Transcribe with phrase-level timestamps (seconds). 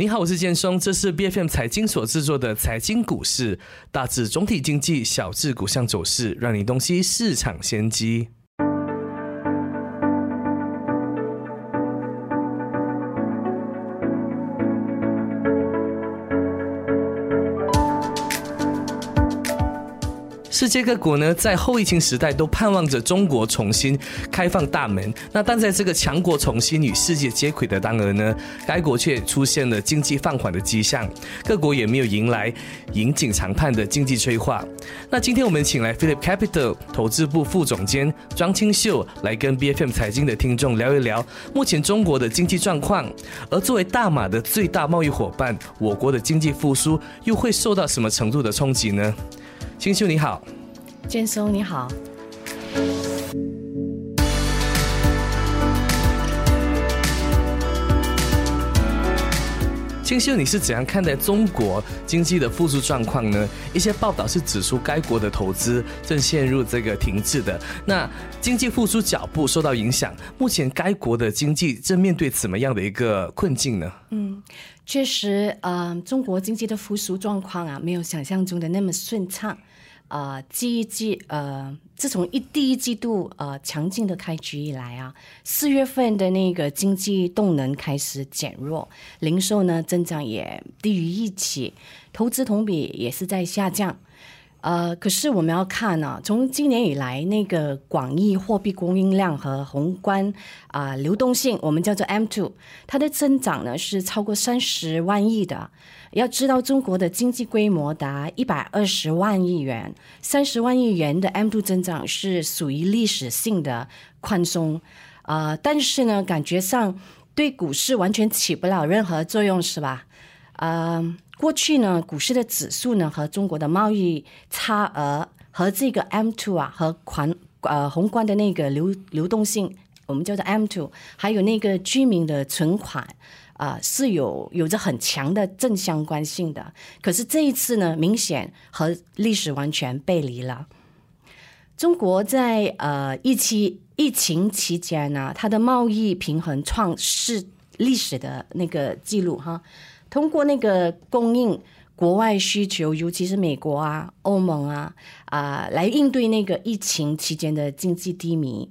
[0.00, 3.58] 你好，我是建松，这是 B F M 财经所制作的财经股市，
[3.90, 8.28] 大致总体经济，小至股项走势，让你洞悉市场先机。
[20.68, 23.98] 世界各国呢，在后疫情时代都盼望着中国重新
[24.30, 25.14] 开放大门。
[25.32, 28.36] 那但在这个强国重新与世界接轨的当儿呢，
[28.66, 31.08] 该国却出现了经济放缓的迹象，
[31.42, 32.52] 各国也没有迎来
[32.92, 34.62] 引颈长盼的经济催化。
[35.08, 43.10] 那今天我们请来 Philip Capital 投资部副总监庄清秀来跟 BFM 财经的听众聊一聊目前中国的经济状况。
[43.48, 49.14] 而作为大马的最大贸易伙伴，我国的经济复苏又会受到什么程度的冲击呢？
[49.78, 50.42] 清秀你好，
[51.08, 51.88] 建松你好。
[60.04, 63.48] 清秀，你是怎样看待中国经济的复苏状况呢？
[63.72, 70.14] 一些报道是指出该国的投资正陷入这个停滞的，那经济复苏脚步受到影响。
[70.36, 73.90] 目前该国的经济正面对怎么样的一个困境呢？
[74.10, 74.42] 嗯，
[74.84, 79.56] 确实，呃，中国经济的复苏状况啊，没有想象中的那么顺畅。
[80.08, 88.88] 呃，第一季呃，自从一第一季度呃强劲的开局以来啊，四月份的那个经济动能开始减弱，
[89.20, 91.74] 零售呢增长也低于预期，
[92.12, 93.98] 投资同比也是在下降。
[94.60, 100.34] 呃，可是我们要看呢，从今年以来，那个广义货币供应量和宏观
[100.66, 102.52] 啊流动性，我们叫做 M two，
[102.86, 105.70] 它的增长呢是超过三十万亿的。
[106.10, 113.86] 要知道，中国的经济规模达一百二十万亿元，三十万亿元的 M two 增长是属于历史性的
[114.20, 114.80] 宽松
[115.22, 115.56] 啊。
[115.56, 116.98] 但是呢，感觉上
[117.34, 120.06] 对股市完全起不了任何作用，是吧？
[120.54, 121.14] 啊。
[121.38, 129.72] 过去呢，股市的指数呢和中国的贸易差额和这个 M two 啊和宽呃宏观的那个流流动性，
[130.06, 133.06] 我们叫做 M two，还有那个居民的存款
[133.52, 136.74] 啊是有有着很强的正相关性的。
[137.00, 140.66] 可是这一次呢，明显和历史完全背离了。
[141.76, 147.46] 中国在呃疫期疫情期间呢，它的贸易平衡创是
[147.76, 149.62] 历史的那个记录哈。
[150.10, 151.60] 通过那个供应
[151.94, 154.94] 国外需求，尤其是美国啊、欧盟啊
[155.26, 158.70] 啊，来应对那个疫情期间的经济低迷，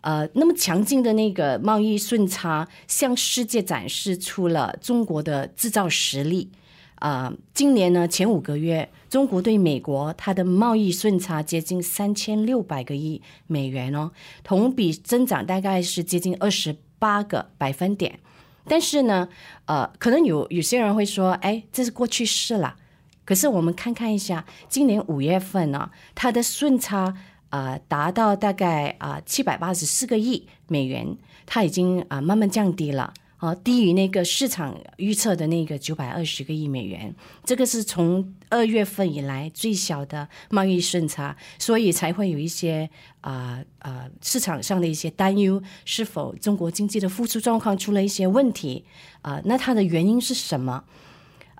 [0.00, 6.50] 呃，那么强劲的那个贸易顺差，向世界展示出了中国的制造实力。
[6.96, 14.10] 啊，今年呢前五个月，中国对美国它的贸易顺差接近三千六百个亿美元哦，
[14.42, 18.18] 同比增长大概是接近二十八个百分点。
[18.66, 19.28] 但是呢，
[19.66, 22.76] 呃，可能有有些人会说，哎，这是过去式了。
[23.24, 27.14] 可是我们看看一下，今年五月份呢，它的顺差
[27.50, 31.16] 啊达到大概啊七百八十四个亿美元，
[31.46, 33.14] 它已经啊慢慢降低了。
[33.44, 42.88] 啊，低于那个市场预测的那个九百二十个亿美元，这个是从二月份以来最小的贸易顺差，所以才会有一些
[43.20, 48.82] 啊啊市场上的一些担忧，是否中国经济的复苏状况出了一些问题
[49.20, 49.42] 啊？
[49.44, 50.82] 那它的原因是什么？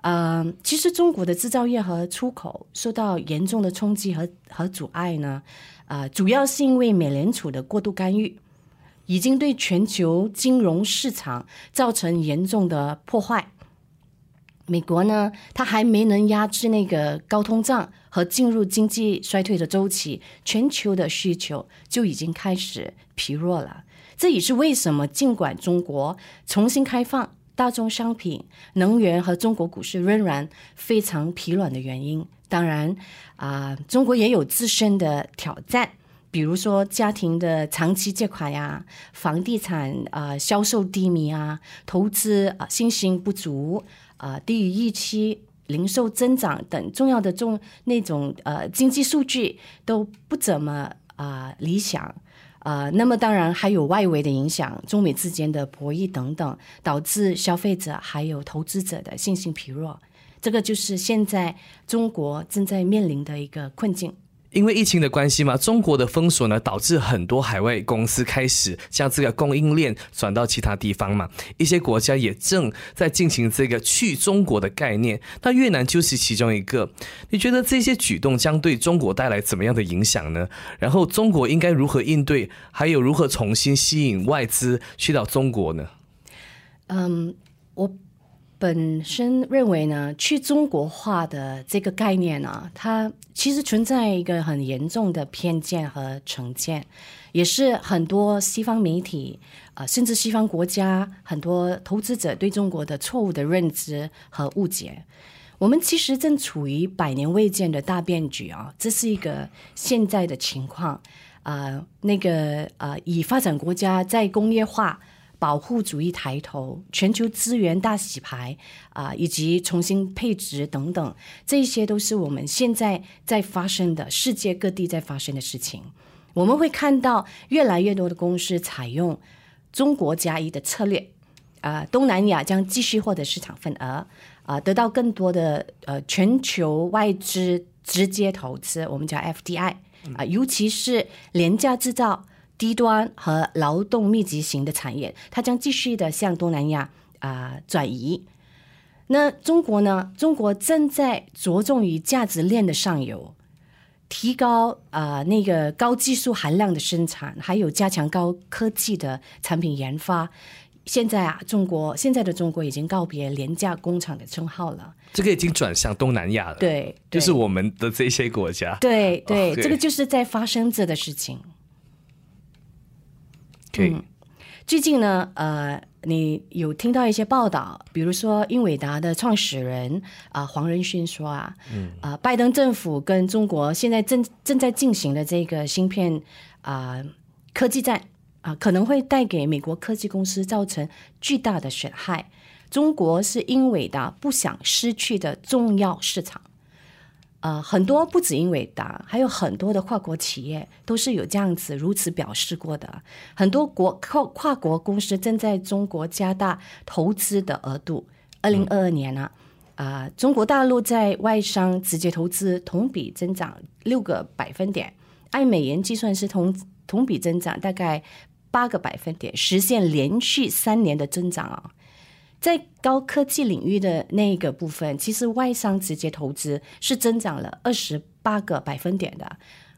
[0.01, 5.43] 啊，其实中国的制造业和出口受到严重的冲击和和阻碍呢，
[5.85, 8.35] 啊，主要是因为美联储的过度干预。
[9.05, 13.51] 已经对全球金融市场造成严重的破坏。
[14.67, 23.83] 美国呢，它还没能压制那个高通胀和进入经济衰退的周期，全球的需求就已经开始疲弱了。
[24.17, 26.17] 这也是为什么，尽管中国
[26.47, 32.25] 重新开放，大宗商品、能源和中国股市仍然非常疲软的原因。
[32.49, 32.95] 当然，
[33.35, 35.91] 啊，中国也有自身的挑战。
[36.35, 43.81] 比如说家庭的长期借款呀，房地产啊销售低迷啊，投资啊信心不足
[44.17, 52.13] 啊，低于预期，零售增长等重要的重那种呃经济数据都不怎么啊理想
[52.59, 52.89] 啊。
[52.89, 59.97] 那么当然还有外围的影响，中美之间的博弈等等，导致消费者还有投资者的信心疲弱。
[60.41, 61.55] 这个就是现在
[61.87, 64.13] 中国正在面临的一个困境。
[64.55, 71.29] 因为疫情的关系嘛，中国的封锁呢，导致很多海外公司开始将这个供应链转到其他地方嘛。
[71.57, 76.89] 一些国家也正在进行这个去中国的概念，那越南就是其中一个。
[77.31, 80.47] 你觉得这些举动将对中国带来怎么样的影响呢？
[80.79, 82.49] 然后中国应该如何应对？
[82.71, 85.89] 还有如何重新吸引外资去到中国呢？
[86.87, 87.35] 嗯，
[87.73, 87.91] 我
[88.57, 96.85] 本身认为呢，去中国化的这个概念呢，它其实存在一个很严重的偏见和成见，
[97.33, 99.39] 也是很多西方媒体
[99.73, 105.03] 啊，甚至西方国家很多投资者对中国的错误的认知和误解。
[105.57, 111.01] 我们其实正处于百年未见的大变局啊，这是一个现在的情况
[111.43, 114.99] 啊，那个呃，以发展国家在工业化。
[115.37, 118.57] 保护主义抬头，全球资源大洗牌
[118.89, 121.15] 啊，以及重新配置等等，
[121.45, 125.81] 这些都是我们现在在发生的世界各地在发生的事情。
[126.33, 129.19] 我们会看到越来越多的公司采用
[129.71, 131.09] 中国加一的策略
[131.61, 134.05] 啊，东南亚将继续获得市场份额
[134.43, 139.75] 啊，得到更多的呃全球外资直接投资，我们叫 FDI
[140.15, 142.25] 啊，尤其是廉价制造。
[142.57, 148.25] 低端和劳动密集型的产业，它将继续的向东南亚啊转移。
[149.07, 150.11] 那中国呢？
[150.17, 153.35] 中国正在着重于价值链的上游，
[154.09, 160.29] 提高啊那个高技术含量的生产，还有加强高科技的产品研发。
[160.87, 166.57] 现在啊，中国现在的中国已经告别廉价工厂的称号了，这个已经转向东南亚了。
[166.57, 168.77] 对，就是我们的这些国家。
[168.81, 171.39] 对对，这个就是在发生着的事情。
[173.77, 174.03] 嗯，
[174.65, 186.21] 最近呢，呃，你有听到一些报道，比如说英伟达的创始人啊黄仁勋说啊，嗯啊，拜登政府跟中国现在正正在进行的这个芯片
[186.61, 187.03] 啊
[187.53, 188.01] 科技战
[188.41, 190.87] 啊，可能会带给美国科技公司造成
[191.19, 192.29] 巨大的损害。
[192.69, 196.41] 中国是英伟达不想失去的重要市场。
[197.41, 203.03] 呃，很多不止英伟达，还有很多的跨国企业都是有这样子如此表示过的。
[203.35, 208.07] 很多国跨跨国公司正在中国加大投资的额度。
[208.41, 209.29] 二零二二年呢，
[209.75, 214.91] 啊，中国大陆在外商直接投资同比增长六个百分点，
[215.31, 216.55] 按美元计算是同
[216.87, 218.03] 同比增长大概
[218.49, 221.71] 八个百分点，实现连续三年的增长啊。
[222.39, 229.37] 在高科技领域的那个部分，其实外商直接投资是增长了二十八个百分点的，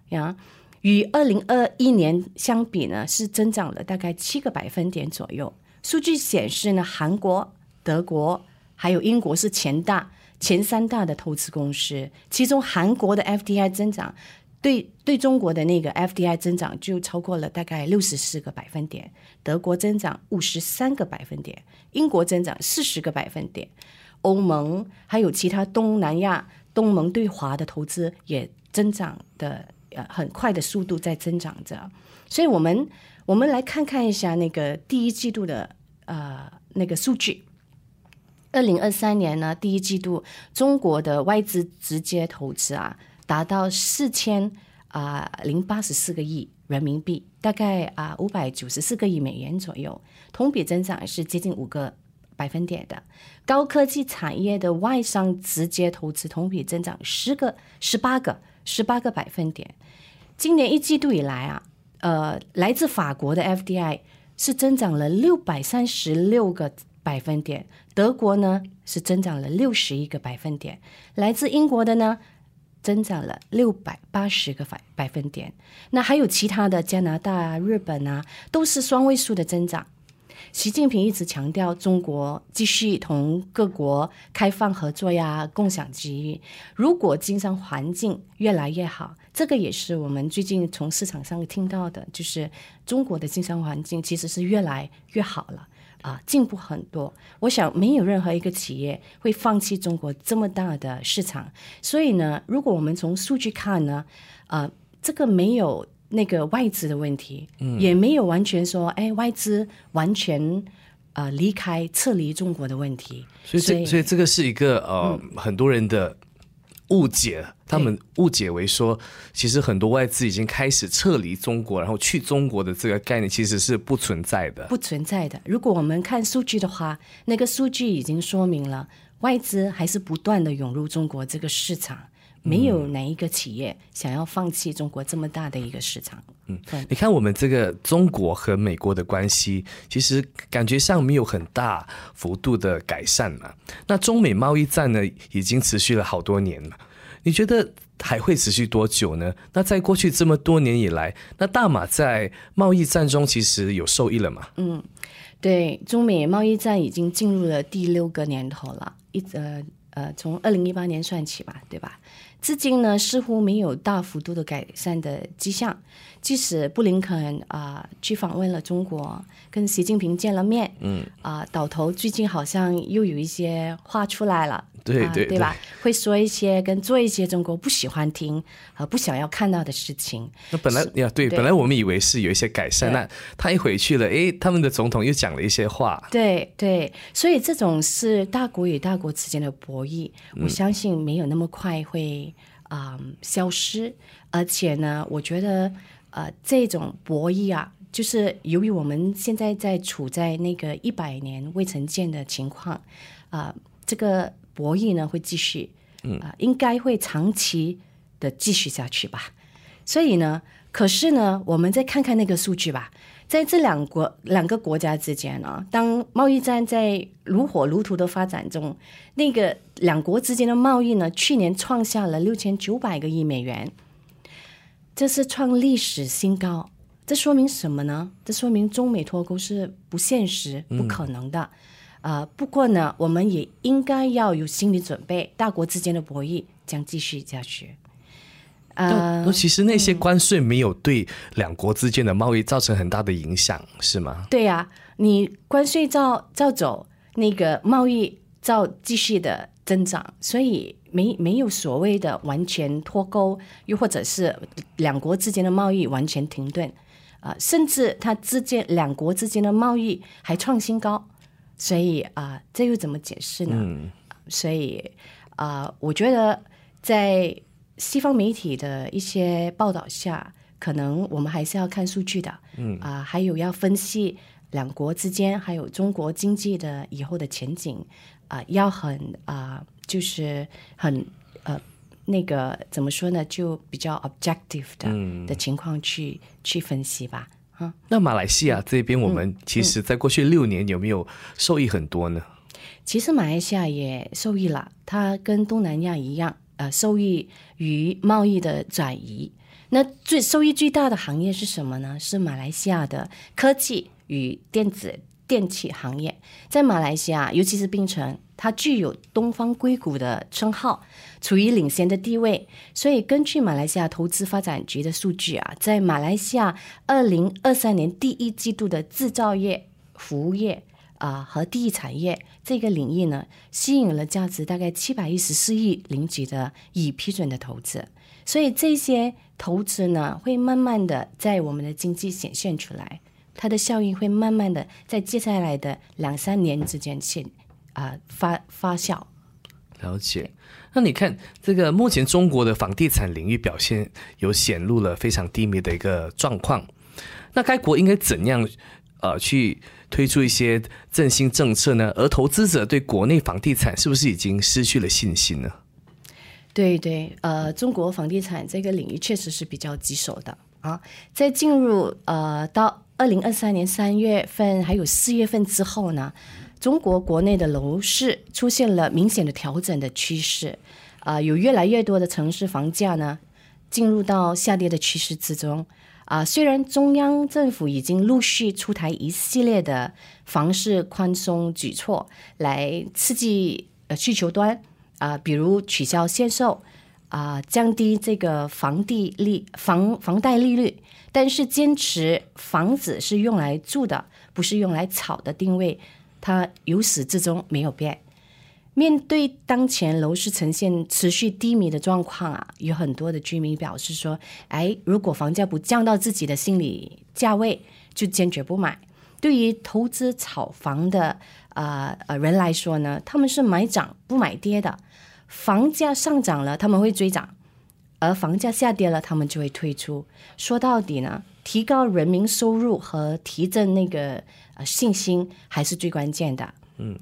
[0.10, 0.36] 呀，
[0.82, 5.54] 与二零二一年相比呢，是增长了大概七个百分点左右。
[5.84, 8.46] 数据显示呢，韩国、德国
[8.76, 14.14] 还有英国是前大前三大的投资公司，其中韩国的 FDI 增长。
[14.68, 19.10] 对对中国的那个 FDI 增长就超过了大概六十四个百分点，
[19.42, 23.66] 德国增长五十三个百分点，英国增长四十个百分点，
[24.24, 31.90] 欧盟还有其他东南亚东盟对华的投资也增长的呃很快的速度在增长着，
[32.28, 32.86] 所以我们
[33.26, 35.74] 我们来看看一下那个第一季度的
[36.04, 37.46] 呃那个数据，
[38.52, 40.22] 二零二三年呢第一季度
[40.54, 43.00] 中国的外资直接投资啊。
[43.28, 44.52] 达到四千
[44.88, 50.02] 啊零八十四个亿人民币，大概啊五百九十四个亿美元左右，
[50.34, 51.94] 同比增长是接近五个
[52.36, 53.04] 百分点的。
[53.46, 59.76] 高科技产业的外商直接投资同比增长十个十八个十八个百分点。
[60.38, 61.64] 今年一季度以来啊，
[62.00, 64.00] 呃，来自法国的 FDI
[64.38, 66.72] 是增长了六百三十六个
[67.04, 70.80] 百分点，德国呢是增长了六十一个百分点，
[71.16, 72.20] 来自英国的呢。
[72.88, 75.52] 增长了六百八十个百百分点，
[75.90, 79.86] 那还有其他的加拿大啊、日本啊，都是双位数的增长。
[80.54, 86.40] 习近平一直强调，中国继续同各国开放合作呀，共享机遇。
[86.76, 92.50] 如果经商环境越来越好，这个也是我们最近从市场上听到的，就是
[92.86, 95.68] 中国的经商环境其实是越来越好了。
[96.08, 97.14] 啊，进步很多。
[97.40, 101.52] 我想没有任何一个企业会放弃中国这么大的市场。
[101.82, 104.06] 所以呢，如果我们从数据看呢，
[104.48, 104.72] 啊，
[105.02, 110.64] 这个没有那个外资的问题，嗯，也没有完全说，哎，外资完全
[111.12, 113.26] 啊离开撤离中国的问题。
[113.44, 116.16] 所以，这所以这个是一个呃很多人的。
[116.90, 118.98] 误解，他们误解为说，
[119.34, 125.42] 其实很多外资已经开始撤离中国，然后去中国的这个概念其实是不存在的，不存在的。
[125.46, 128.88] 如果我们看数据的话，那个数据已经说明了，
[129.20, 131.98] 外资还是不断的涌入中国这个市场。
[132.44, 136.22] 没有哪一个企业想要放弃中国这么大的一个市场。
[136.48, 143.54] 嗯，你看我们这个中国和美国的关系，其实感觉上没有很大幅度的改善嘛。
[143.88, 146.78] 那中美贸易战呢，已经持续了好多年了。
[147.24, 149.34] 你觉得还会持续多久呢？
[149.52, 154.48] 那在过去这么多年以来，那大马在贸易战中其实有受益了吗？
[154.56, 154.84] 嗯。
[155.40, 162.00] 对，中美贸易战已经进入了第六个年头了，一呃呃，从二零一八年算起吧，对吧？
[162.42, 165.82] 至今呢，似乎没有大幅度的改善的迹象。
[166.22, 171.06] 即使布林肯啊去访问了中国，跟习近平见了面，嗯。
[171.22, 175.54] 啊，倒头最近好像又有一些话出来了，对对对吧？
[175.82, 178.42] 会说一些跟做一些中国不喜欢听
[178.74, 180.30] 和不想要看到的事情。
[180.52, 183.06] 那本来呀，对，本来我们以为是有一些改善，那
[183.38, 190.10] 他一回去了，哎，他们的总统又讲了一些话，对对，所以这种是大国与大国之间的博弈，
[190.42, 192.34] 我相信没有那么快会
[192.64, 193.94] 啊消失，
[194.32, 195.70] 而且呢，我觉得。
[196.18, 202.82] 呃，这种博弈啊，就是由于我们现在在处在那个一百年未曾见的情况，
[203.30, 203.54] 啊，
[203.86, 205.70] 这个博弈呢会继续，
[206.22, 207.78] 啊，应该会长期
[208.20, 209.32] 的继续下去吧。
[209.86, 212.90] 所以呢，可是呢，我们再看看那个数据吧，
[213.28, 218.76] 在这两国两个国家之间呢，当贸易战在如火如荼的发展中，
[219.14, 223.72] 那个两国之间的贸易呢，去年创下了六千九百个亿美元。
[224.98, 226.72] 这是创历史新高，
[227.06, 228.10] 这说明什么呢？
[228.26, 231.48] 这说明中美脱钩是不现实、不可能的。
[232.02, 237.76] 呃，不过呢，我们也应该要有心理准备，大国之间的博弈将继续下去。
[238.74, 244.26] 呃，其实那些关税没有对两国之间的贸易造成很大的影响，是吗？
[244.32, 250.76] 对呀，你关税照照走，那个贸易照继续的增长，所以。
[250.92, 254.38] 没没有所谓的完全脱钩，又或者是
[254.78, 256.72] 两国之间的贸易完全停顿，
[257.20, 261.08] 啊，甚至它之间两国之间的贸易还创新高，
[261.58, 263.92] 所以啊，这又怎么解释呢？
[264.28, 264.92] 所以
[265.36, 266.44] 啊，我觉得
[266.82, 267.36] 在
[267.78, 274.18] 西方媒体的一些报道下，可能我们还是要看数据的，嗯啊，还有要分析
[274.52, 277.84] 两国之间还有中国经济的以后的前景
[278.28, 279.66] 啊，要很啊。
[279.88, 281.08] 就是很
[281.44, 281.58] 呃
[282.04, 283.24] 那个怎么说呢？
[283.24, 287.30] 就比较 objective 的的情况去去分析吧。
[287.54, 292.22] 啊，那马来西亚这边，我们其实在过去六年有没有受益很多呢？
[292.84, 299.32] 其实马来西亚也受益了，它跟东南亚一样，呃，受益于贸易的转移。
[299.70, 301.98] 那最受益最大的行业是什么呢？
[301.98, 308.18] 是马来西亚的科技与电子电器行业，在马来西亚，尤其是槟城。
[308.40, 310.84] 它具有“东方硅谷”的称号，
[311.20, 312.48] 处于领先的地位。
[312.72, 320.64] 所以，根据马来西亚投资发展局的数据啊，在马来西亚二零二三年第一季度的制造业、服务业
[321.00, 327.88] 啊和第一产业这个领域呢，吸引了价值大概七百一十四亿零几的已批准的投资。
[328.24, 333.02] 所以，这些投资呢，会慢慢的在我们的经济显现出来，
[333.38, 337.26] 它的效应会慢慢的在接下来的两三年之间去。
[337.74, 339.00] 啊，发发酵，
[339.82, 340.32] 了解。
[340.74, 346.66] 那你看，这个目前中国的房地产领域表现有显露了非常低迷的一个状况。
[347.34, 348.50] 那该国应该怎样
[349.02, 350.60] 呃去推出一些
[350.92, 351.94] 振兴政策呢？
[351.96, 355.52] 而投资者对国内房地产是不是已经失去了信心呢？
[356.56, 360.82] 对对，呃，中国房地产这个领域确实是比较棘手的啊。
[361.14, 366.14] 在进入呃到二零二三年三月份还有四月份之后呢？
[366.60, 370.58] 中国国内的楼市出现了明显的调整的趋势，
[371.02, 373.20] 啊，有越来越多的城市房价呢
[373.70, 375.64] 进入到下跌的趋势之中，
[376.06, 379.94] 啊，虽然中央政府已经陆续出台一系列的
[380.26, 384.60] 房市宽松举措来刺激呃需求端，
[384.98, 386.64] 啊，比如取消限售，
[387.10, 390.78] 啊，降低这个房地利房房贷利率，
[391.12, 395.80] 但是坚持房子是用来住的，不是用来炒的定位。
[396.20, 398.02] 它由始至终没有变。
[398.74, 407.62] 面对当前楼市呈现持续低迷的状况啊，有很多的居民表示说：“哎，如果房价不降到自己的心理价位，
[407.94, 408.80] 就坚决不买。”
[409.20, 411.18] 对于投资炒房的
[411.50, 414.78] 啊呃人来说呢，他们是买涨不买跌的。
[415.28, 417.30] 房价上涨了，他们会追涨；
[418.00, 420.06] 而房价下跌了，他们就会退出。
[420.38, 424.24] 说到底呢，提高人民收入和提振那个。
[424.58, 426.52] 呃，信心还是最关键的。
[426.78, 426.98] 嗯，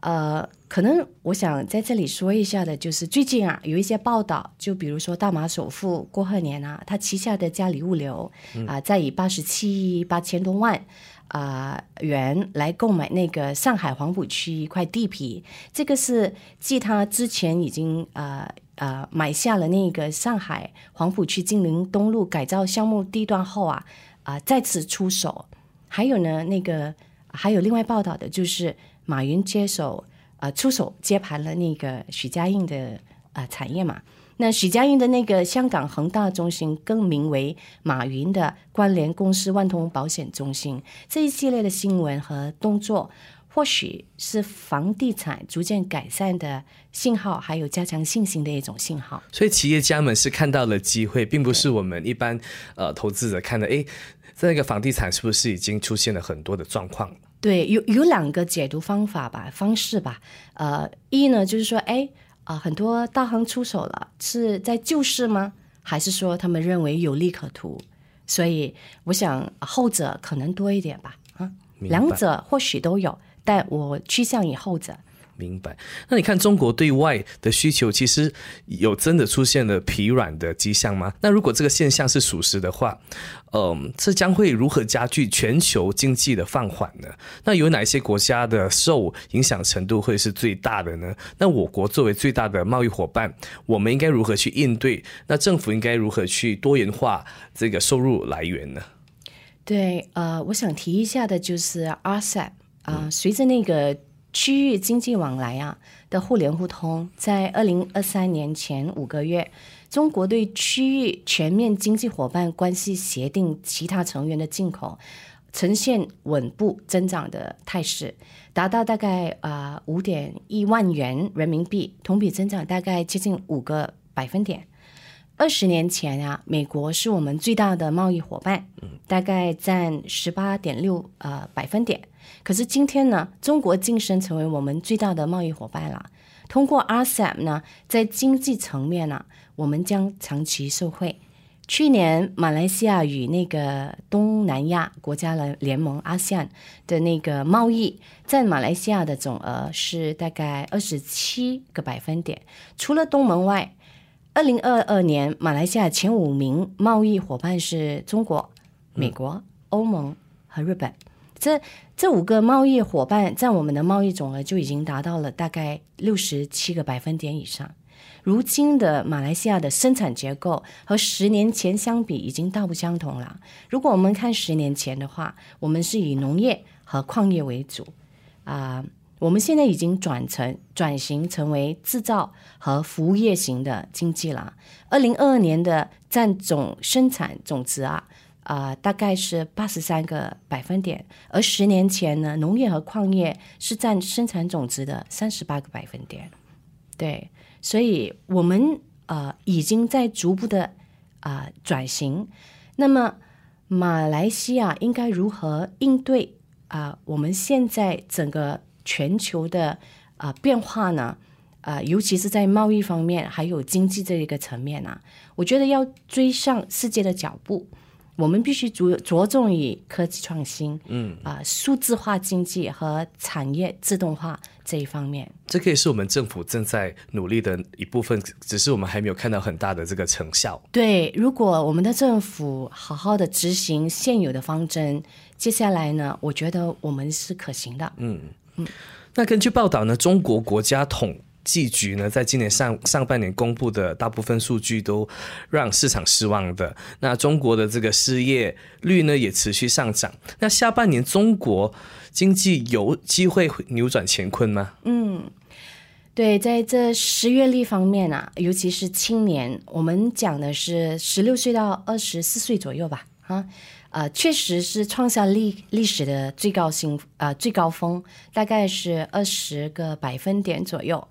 [0.00, 8.30] 呃，可能我想在这里说一下的，就是最近啊，有一些报道，就比如说大马首富郭鹤年啊，他旗下的嘉里物流
[8.66, 10.80] 啊，在以八十七亿八千多万
[11.28, 23.84] 啊元来购买那个上海黄浦区一块地皮，这个是继他之前已经呃呃买下了那个上海黄浦区金陵东路改造项目地段后啊
[24.22, 25.44] 啊再次出手。
[25.88, 26.94] 还有呢，那个
[27.32, 28.76] 还有另外报道的就是
[29.08, 30.04] 马云接手
[30.36, 33.00] 呃出手接盘了那个许家印的
[33.32, 34.02] 呃产业嘛。
[34.36, 40.82] 那许家印的那个香港恒大中心更名为马云的关联公司万通保险中心。
[41.08, 43.10] 这一系列的新闻和动作，
[43.48, 46.62] 或许是房地产逐渐改善的
[46.92, 49.22] 信号，还有加强信心的一种信号。
[49.32, 52.38] 所以企业家们是看到了机会，并不是我们一般
[52.76, 53.66] 呃投资者看的。
[53.66, 53.84] 诶，
[54.36, 57.10] 这个房地产是不是已经出现了很多的状况？
[57.40, 60.20] 对，有有两个解读方法吧，方式吧。
[60.54, 62.08] 呃，一呢就是说，哎。
[62.48, 65.52] 啊，很多大行出手了，是在救市吗？
[65.82, 67.78] 还是说他们认为有利可图？
[68.26, 71.14] 所以我想后者可能多一点吧。
[71.34, 74.96] 啊，两者或许都有，但我趋向于后者。
[75.38, 75.74] 明白。
[76.08, 78.30] 那你看中国对外的需求，其实
[78.66, 81.14] 有真的出现了疲软的迹象吗？
[81.22, 82.98] 那如果这个现象是属实的话，
[83.52, 87.08] 嗯，这将会如何加剧全球经济的放缓呢？
[87.44, 91.14] 那有哪些国家的受影响程度会是最大的呢？
[91.38, 93.32] 那我国作为最大的贸易伙伴，
[93.64, 95.02] 我们应该如何去应对？
[95.28, 98.82] 那政府应该如何去多元化这个收入来源呢？
[99.64, 102.50] 对，呃，我想提一下的就是 RCEP
[102.82, 103.96] 啊，随着那个。
[104.32, 105.78] 区域经济往来啊
[106.10, 109.50] 的互联互通，在二零二三年前五个月，
[109.88, 114.98] 中国对区域全面经济伙伴关系协定其他成员的进口
[115.52, 118.14] 呈现稳步增长的态势，
[118.52, 124.68] 达到大概啊五点一万元人民币，同比增长大概接近五个百分点。
[125.36, 128.66] 二十年前啊，美国是我们最大的贸易伙伴，
[129.06, 132.07] 大概占十八点六呃百分点。
[132.42, 136.06] 可是今天呢，中国晋升成为我们最大的贸易伙伴了。
[136.48, 139.24] 通过 RCEP 呢，在经济层面呢，
[139.56, 141.20] 我们将长期受惠。
[141.66, 146.48] 去年马来西亚与那个东南亚国家的联盟 ASEAN
[146.86, 152.40] 的那个贸易占马来西亚的总额是大概二十七个百分点。
[152.78, 153.74] 除了东盟外，
[154.32, 158.48] 二零二二年马来西亚前五名贸易伙伴是中国、
[158.94, 160.94] 美国、欧盟和日本。
[161.38, 161.60] 这
[161.96, 167.70] 这五个贸易伙伴占我们的贸易总额就已经达到了大概六十七个百分点以上。
[168.22, 173.40] 如今的马来西亚的生产结构和十年前相比已经大不相同了。
[173.70, 177.86] 如果我们看十年前的话，我们是以农业和矿业为主
[178.44, 178.84] 啊，
[179.18, 184.54] 我们现在已经转成转型成为制造和服务业型的经济了。
[184.90, 188.04] 二零二二年的占总生产总值啊。
[188.48, 196.30] 啊，大概是八十三个百分点，而十年前呢，农业和矿业是占生产总值的三十八个百分点。
[196.96, 197.30] 对，
[197.60, 200.72] 所以我们呃已经在逐步的
[201.20, 202.26] 啊转型。
[202.76, 203.16] 那么
[203.66, 206.34] 马来西亚应该如何应对
[206.68, 206.98] 啊？
[207.04, 209.78] 我们现在整个全球的
[210.16, 211.18] 啊变化呢？
[211.60, 215.02] 啊，尤其是在贸易方面，还有经济这一个层面啊，
[215.34, 217.66] 我觉得要追上世界的脚步。
[218.18, 225.30] 我们必须着着重于科技创新，嗯啊，数字化经济和产业自动化这一方面。
[225.46, 230.60] 这可以是我们政府正在努力的一部分，只是我们还没有看到很大的这个成效。
[230.72, 235.00] 对，如果我们的政府好好的执行现有的方针，
[235.36, 237.92] 接下来呢，我觉得我们是可行的。
[237.98, 238.20] 嗯
[238.56, 238.66] 嗯。
[239.14, 241.16] 那根据报道呢，中国国家统。
[241.48, 245.08] 计局呢，在今年上上半年公布的大部分数据都
[245.48, 246.76] 让市场失望的。
[247.00, 250.12] 那中国的这个失业率呢，也持续上涨。
[250.40, 251.72] 那下半年中国
[252.12, 254.74] 经济有机会扭转乾坤吗？
[254.84, 255.30] 嗯，
[256.14, 263.46] 对，在这失业率方面啊，尤其是青年，我们讲的是十六岁到二十四岁左右吧，啊。
[263.90, 271.08] 呃，确实是创下历历史的最高新呃最高峰，大概是二十个百分点左右。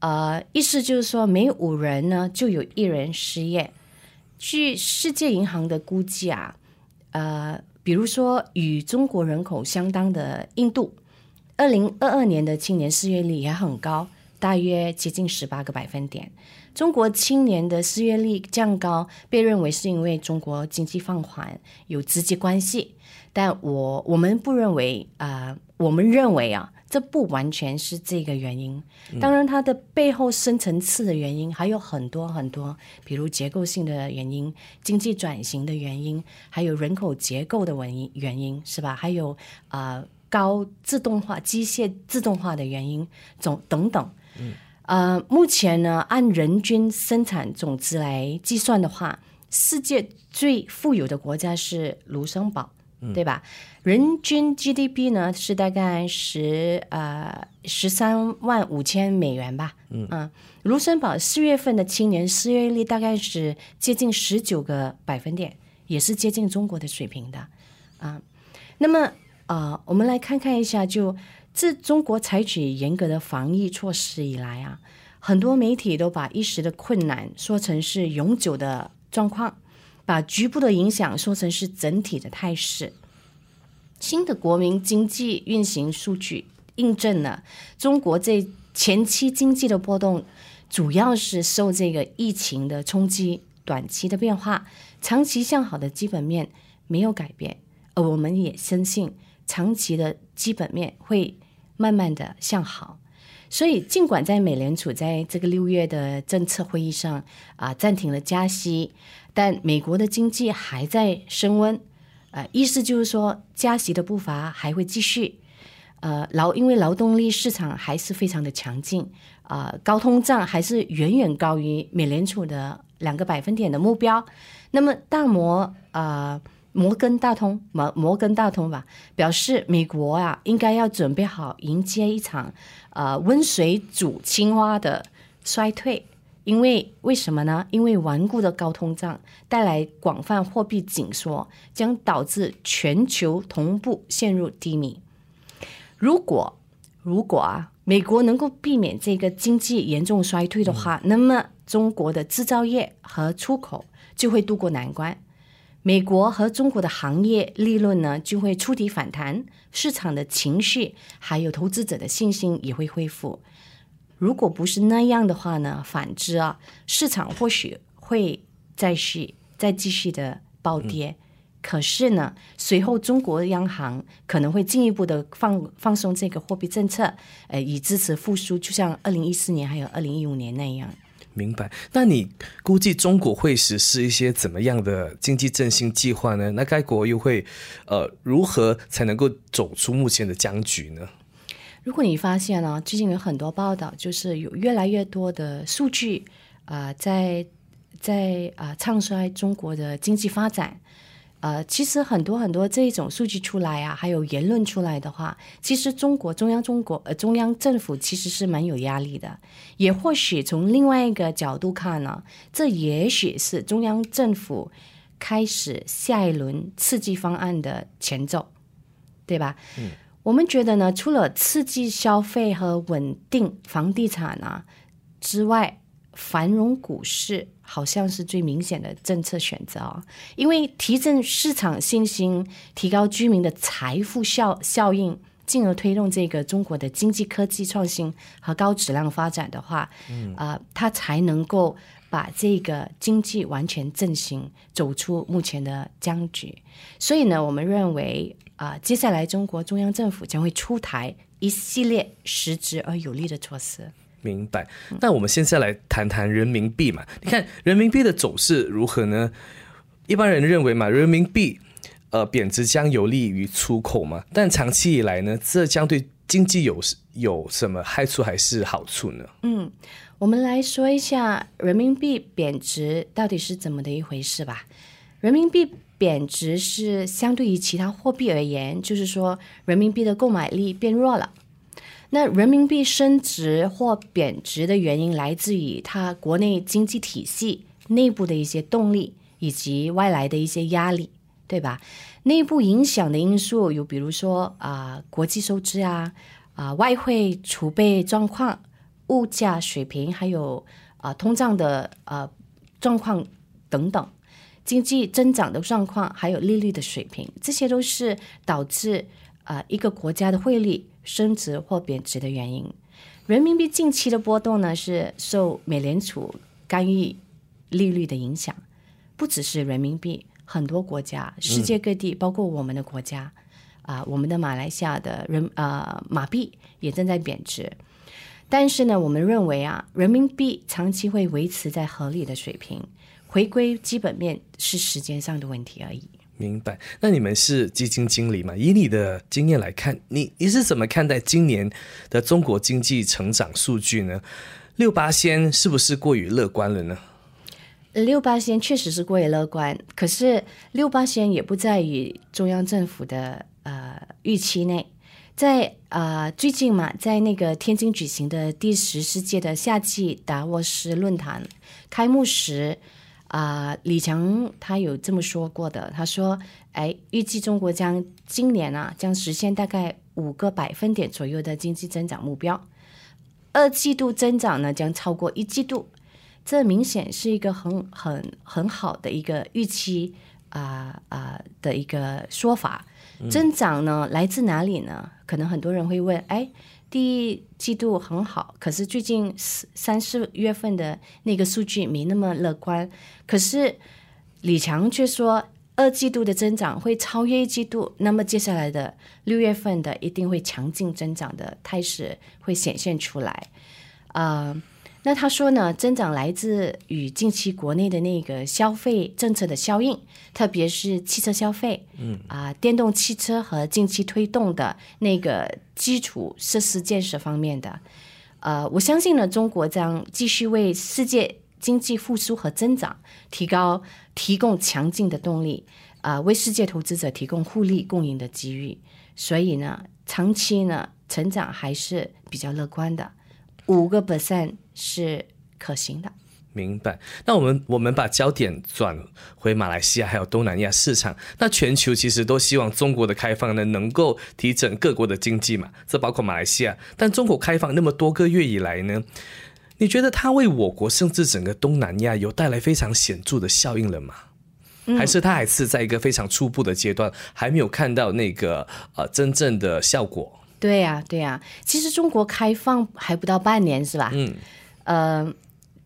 [0.00, 3.72] 呃，意思就是说，每五人呢就有一人失业。
[4.38, 6.54] 据世界银行的估计啊，
[7.10, 10.94] 呃，比如说与中国人口相当的印度，
[11.56, 14.06] 二零二二年的青年失业率也很高，
[14.38, 16.30] 大约接近十八个百分点。
[16.72, 21.58] 中国青年的失业率降高，被认为是因为中国经济放缓
[21.88, 22.94] 有直接关系，
[23.32, 28.82] 但我我们不认为啊，我们认为啊，这不完全是这个原因。
[29.20, 38.94] 当然，它的背后深层次的原因还有很多很多，比如结构性的原因、经济转型的原因，还有人口结构的原因，原因是吧？
[38.94, 39.36] 还有
[39.68, 43.06] 啊，高自动化、机械自动化的原因，
[43.38, 44.10] 总等等。
[44.38, 44.54] 嗯。
[44.82, 49.18] 呃，目前呢，按人均生产总值来计算的话，
[49.50, 52.70] 世界最富有的国家是卢森堡，
[53.14, 53.42] 对吧？
[53.82, 59.74] 人均 GDP 呢是大概十呃十三万五千美元吧。
[59.90, 60.30] 嗯，
[60.64, 65.56] 卢森堡四月份的青年失业率大概是接近十九个百分点，
[65.86, 67.46] 也是接近中国的水平的。
[67.98, 68.20] 啊，
[68.78, 69.12] 那么
[69.46, 71.16] 啊，我们来看看一下，就
[71.54, 74.80] 自中国采取严格的防疫措施以来啊，
[75.20, 79.56] 很多媒体都把一时的困难说成是永久的状况。
[80.08, 82.94] 把局部的影响说成是整体的态势。
[84.00, 87.44] 新的国民经济运行数据印证了
[87.76, 90.24] 中国这前期经济的波动，
[90.70, 94.66] 主要是受这个疫情的冲击，短期的变化，
[95.02, 96.48] 长期向好的基本面
[96.86, 97.58] 没有改变。
[97.92, 99.14] 而我们也相信，
[99.46, 101.36] 长期的基本面会
[101.76, 102.97] 慢慢的向好。
[103.50, 107.24] 所以，尽管在美联储在这个六月的政策会议上
[107.56, 108.92] 啊暂停了加息，
[109.32, 111.80] 但美国的经济还在升温，
[112.30, 115.40] 呃，意思就是说加息的步伐还会继续。
[116.00, 119.10] 呃，劳因为劳动力市场还是非常的强劲，
[119.42, 124.24] 啊，高通胀还是远远高于美联储的两个百分点的目标。
[124.72, 126.40] 那么，大摩啊。
[126.78, 128.86] 摩根大通，摩摩根大通吧，
[129.16, 132.54] 表示美国啊，应该要准备好迎接一场，
[132.90, 135.04] 呃，温水煮青蛙的
[135.42, 136.06] 衰退。
[136.44, 137.66] 因为为什么呢？
[137.72, 145.00] 因为顽固的高通胀带来广泛货币紧缩，将导致全球同步陷入低迷。
[145.96, 146.56] 如果
[147.02, 155.18] 如果啊，美国能够避免这个经济严重衰退的话，那么中国的制造业和出口就会渡过难关。
[155.82, 163.40] 美国和中国的行业利润呢就会触底反弹，市场的情绪还有投资者的信心也会恢复。
[164.18, 168.42] 如果不是那样的话呢，反之啊，市场或许会
[168.76, 171.16] 再续再继续的暴跌。
[171.60, 177.14] 可是呢，随后中国央行可能会进一步的放放松这个货币政策，
[177.48, 180.88] 呃，以支持复苏，就像二零一四年还有二零一五年那样。
[181.38, 182.28] 明白，那你
[182.64, 186.50] 估计中国会实施一些怎么样的经济振兴计划呢？
[186.50, 187.44] 那该国又会
[187.86, 191.08] 呃如何才能够走出目前的僵局呢？
[191.84, 196.24] 如果你发现呢，最近有很多报道，就是有越来越多的数据
[196.64, 197.46] 啊，在
[198.00, 200.80] 在啊唱衰中国的经济发展。
[201.40, 209.38] 呃，其实很多很多这种数据出来啊，还有言论出来的话，其实中国中央中国呃中央政府其实是蛮有压力的。
[209.76, 212.22] 也或许从另外一个角度看呢，
[212.52, 214.70] 这也许是中央政府
[215.20, 218.48] 开始下一轮刺激方案的前奏，
[219.24, 219.54] 对吧？
[219.78, 219.90] 嗯，
[220.24, 224.64] 我们觉得呢，除了刺激消费和稳定房地产啊
[225.20, 225.80] 之外，
[226.18, 227.46] 繁荣股市。
[227.70, 230.02] 好像是最明显的政策选择哦，
[230.36, 232.42] 因为提振市场信心、
[232.74, 241.76] 提高居民的财富效效应，进而推动这个中国的经济科技创新和高质量发展的话，嗯啊，它才能够
[242.08, 246.56] 把这个经济完全振兴，走出目前的僵局。
[246.98, 253.92] 所以呢，我们认为啊，接下来中国中央政府将会出台一系列实质而有力的措施。
[254.22, 254.66] 明白。
[255.00, 257.04] 那我们现在来谈谈人民币嘛？
[257.22, 259.30] 你看人民币的走势如何呢？
[260.06, 261.58] 一般人认为嘛，人民币
[262.10, 264.24] 呃贬值将有利于出口嘛。
[264.32, 266.80] 但长期以来呢，这将对经济有
[267.14, 269.24] 有什么害处还是好处呢？
[269.42, 269.70] 嗯，
[270.18, 274.64] 我们来说一下人民币贬值到底是怎么的一回事吧。
[275.20, 281.32] 人民币贬值是相对于其他货币而言，就是说人民币的购买力变弱了。
[282.10, 291.10] 那人民币升值或贬值的原因来自于它国内经济体系内部的一些动力以及外来的一些压力，
[291.46, 291.80] 对吧？
[292.22, 296.12] 内部影响的因素有，比如说啊，国际收支啊，
[296.54, 298.58] 啊，外汇储备状况、
[299.08, 300.64] 物价水平，还有
[300.96, 302.28] 啊，通胀的呃
[302.80, 303.26] 状况
[303.68, 304.08] 等等，
[304.64, 309.06] 经济增长的状况，还有利率的水平，这些都是导致
[309.44, 310.86] 啊一个国家的汇率。
[311.08, 312.70] 升值或贬值的原因，
[313.26, 316.34] 人民币近期的波动呢，是受美联储
[316.66, 317.16] 干预
[317.70, 318.54] 利率的影响。
[319.16, 323.32] 不只是人民币，很多国家，世界各地，包括我们的国家，
[323.80, 327.72] 啊，我们的马来西亚的人啊，马币也正在贬值。
[328.50, 332.86] 但是呢，我们认为啊，人民币长期会维持在合理的水平，
[333.26, 336.02] 回归基本面是时间上的问题而已。
[336.38, 336.78] 明白。
[337.00, 338.56] 那你们是基金经理嘛？
[338.56, 341.70] 以你的经验来看，你你是怎么看待今年
[342.08, 344.22] 的中国经济成长数据呢？
[344.76, 346.96] 六八仙是不是过于乐观了呢？
[347.92, 354.86] 六八仙确实是过于乐观，可是六八仙也不在于中央政府的呃预期内。
[355.34, 361.42] 在啊最近嘛，在那个天津举行的第十世届的夏季达沃斯论坛
[361.88, 362.78] 开幕时，
[363.28, 366.38] 啊李强他有这么说过的，他说
[366.72, 372.62] ：“哎，预计中国将今年啊将实现大概五个百分点左右的经济增长目标，
[373.52, 375.88] 二季度增长呢将超过一季度。”
[376.44, 380.14] 这明显是一个很很很好的一个预期
[380.48, 382.86] 啊啊的一个说法。
[383.28, 385.10] 增长呢来自哪里呢？
[385.26, 386.48] 可能很多人会问：哎，
[386.90, 392.88] 第一季度很好，可是最近三四月份的那个数据没那么乐观。
[393.26, 393.76] 可是
[394.40, 403.48] 李强却说，二季度的增长会超越一季度，那么接下来的六月份的一定会强劲增长的态势会显现出来
[404.08, 404.56] 啊。
[405.08, 409.98] 那他说呢，增长来自与近期国内的那个消费政策的效应，
[410.34, 417.80] 特别是汽车消费，嗯啊，电动汽车和近期推动的那个基础设施建设方面的，
[418.40, 422.98] 呃，我相信呢，中国将继续为世界经济复苏和增长
[423.30, 423.82] 提高
[424.14, 425.64] 提供强劲的动力，
[426.02, 428.76] 啊，为世界投资者提供互利共赢的机遇，
[429.16, 433.12] 所以呢，长期呢，成长还是比较乐观的。
[433.68, 435.24] 五个 percent 是
[435.58, 436.12] 可行的，
[436.52, 436.98] 明白。
[437.24, 438.98] 那我们我们把焦点转
[439.36, 441.16] 回马来西亚还有东南亚市场。
[441.38, 446.76] 那全球其实都希望中国的开放呢，能够提振各国的经济嘛，这包括马来西亚。
[446.96, 449.02] 但中国开放那么多个月以来呢，
[449.78, 454.14] 你觉得它为我国甚至整个东南亚有带来非常显著的效应了吗？
[454.96, 460.37] 还是它还是在一个非常初步的阶段，还没有看到那个呃真正的效果？
[460.60, 464.10] 对呀，对呀，其实中国开放还不到半年，是吧？
[464.12, 464.34] 嗯，
[464.84, 465.34] 呃，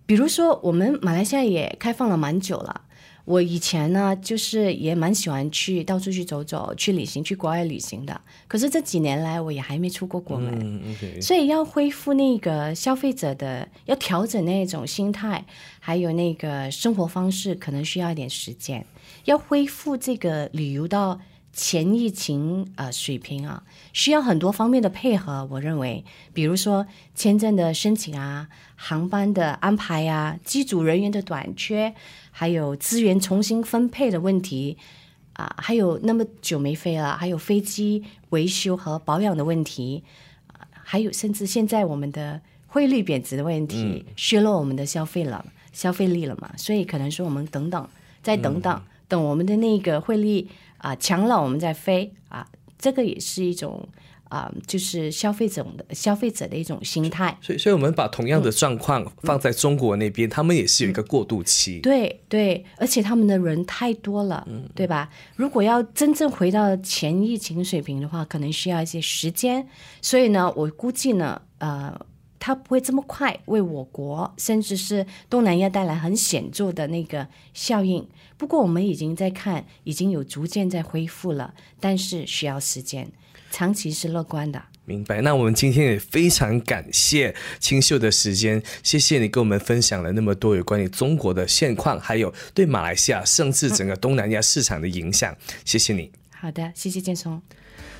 [0.07, 2.83] 比如说我们马来西亚也开放了蛮久了。
[3.25, 8.21] 我以前呢，就是也蛮喜欢去到处去走走，去旅行，去国外旅行的。
[8.49, 15.45] 可是这几年来，我也还没出过国门，嗯所以要恢复那个消费者的，要调整那种心态，
[15.79, 18.85] 还有那个生活方式，可能需要一点时间。
[19.27, 21.21] 要恢复这个旅游到。
[21.53, 23.63] 前疫情啊水平啊，
[23.93, 25.47] 需要很多方面的配合。
[25.51, 31.95] 我认为，比如说签证的申请啊，航班的安排啊，机组人员的短缺，
[32.31, 34.79] 还有资源重新分配的问题
[35.35, 40.03] 啊，还有那么久没飞了，还有飞机维修和保养的问题
[40.47, 46.51] 啊，还有甚至现在我们的汇率贬值的问题，削弱我们的消费了消费力了嘛？
[46.57, 47.87] 所以可能说我们等等，
[48.23, 50.49] 再等等，等我们的那个汇率。
[50.83, 52.47] 啊，强了我们在飞啊，
[52.79, 53.89] 这个也是一种
[54.29, 57.39] 啊，就是消费者的消费者的一种心态。
[57.41, 61.81] 所以，所以我们把同样的状况放在中国那边，他们也是有一个过渡期。
[61.81, 65.09] 对对，而且他们的人太多了，对吧？
[65.37, 69.67] 如果要真正回到前疫情水平的话，可能需要一些时间。
[70.01, 71.99] 所以呢，我估计呢，呃。
[72.45, 78.05] 它不会这么快为我国甚至是东南亚带来很显著的那个效应。
[78.37, 83.09] 不过我们已经在看，已经有逐渐在恢复了，但是需要时间，
[83.53, 84.61] 长期是乐观的。
[84.85, 85.21] 明白。
[85.21, 95.33] 那我们今天也非常感谢清秀的时间，谢谢你跟我们分享了那么多有关于中国的现况，还有对马来西亚甚至整个东南亚市场的影响。
[95.65, 96.11] 谢谢你。
[96.33, 97.41] 好的，谢谢建松。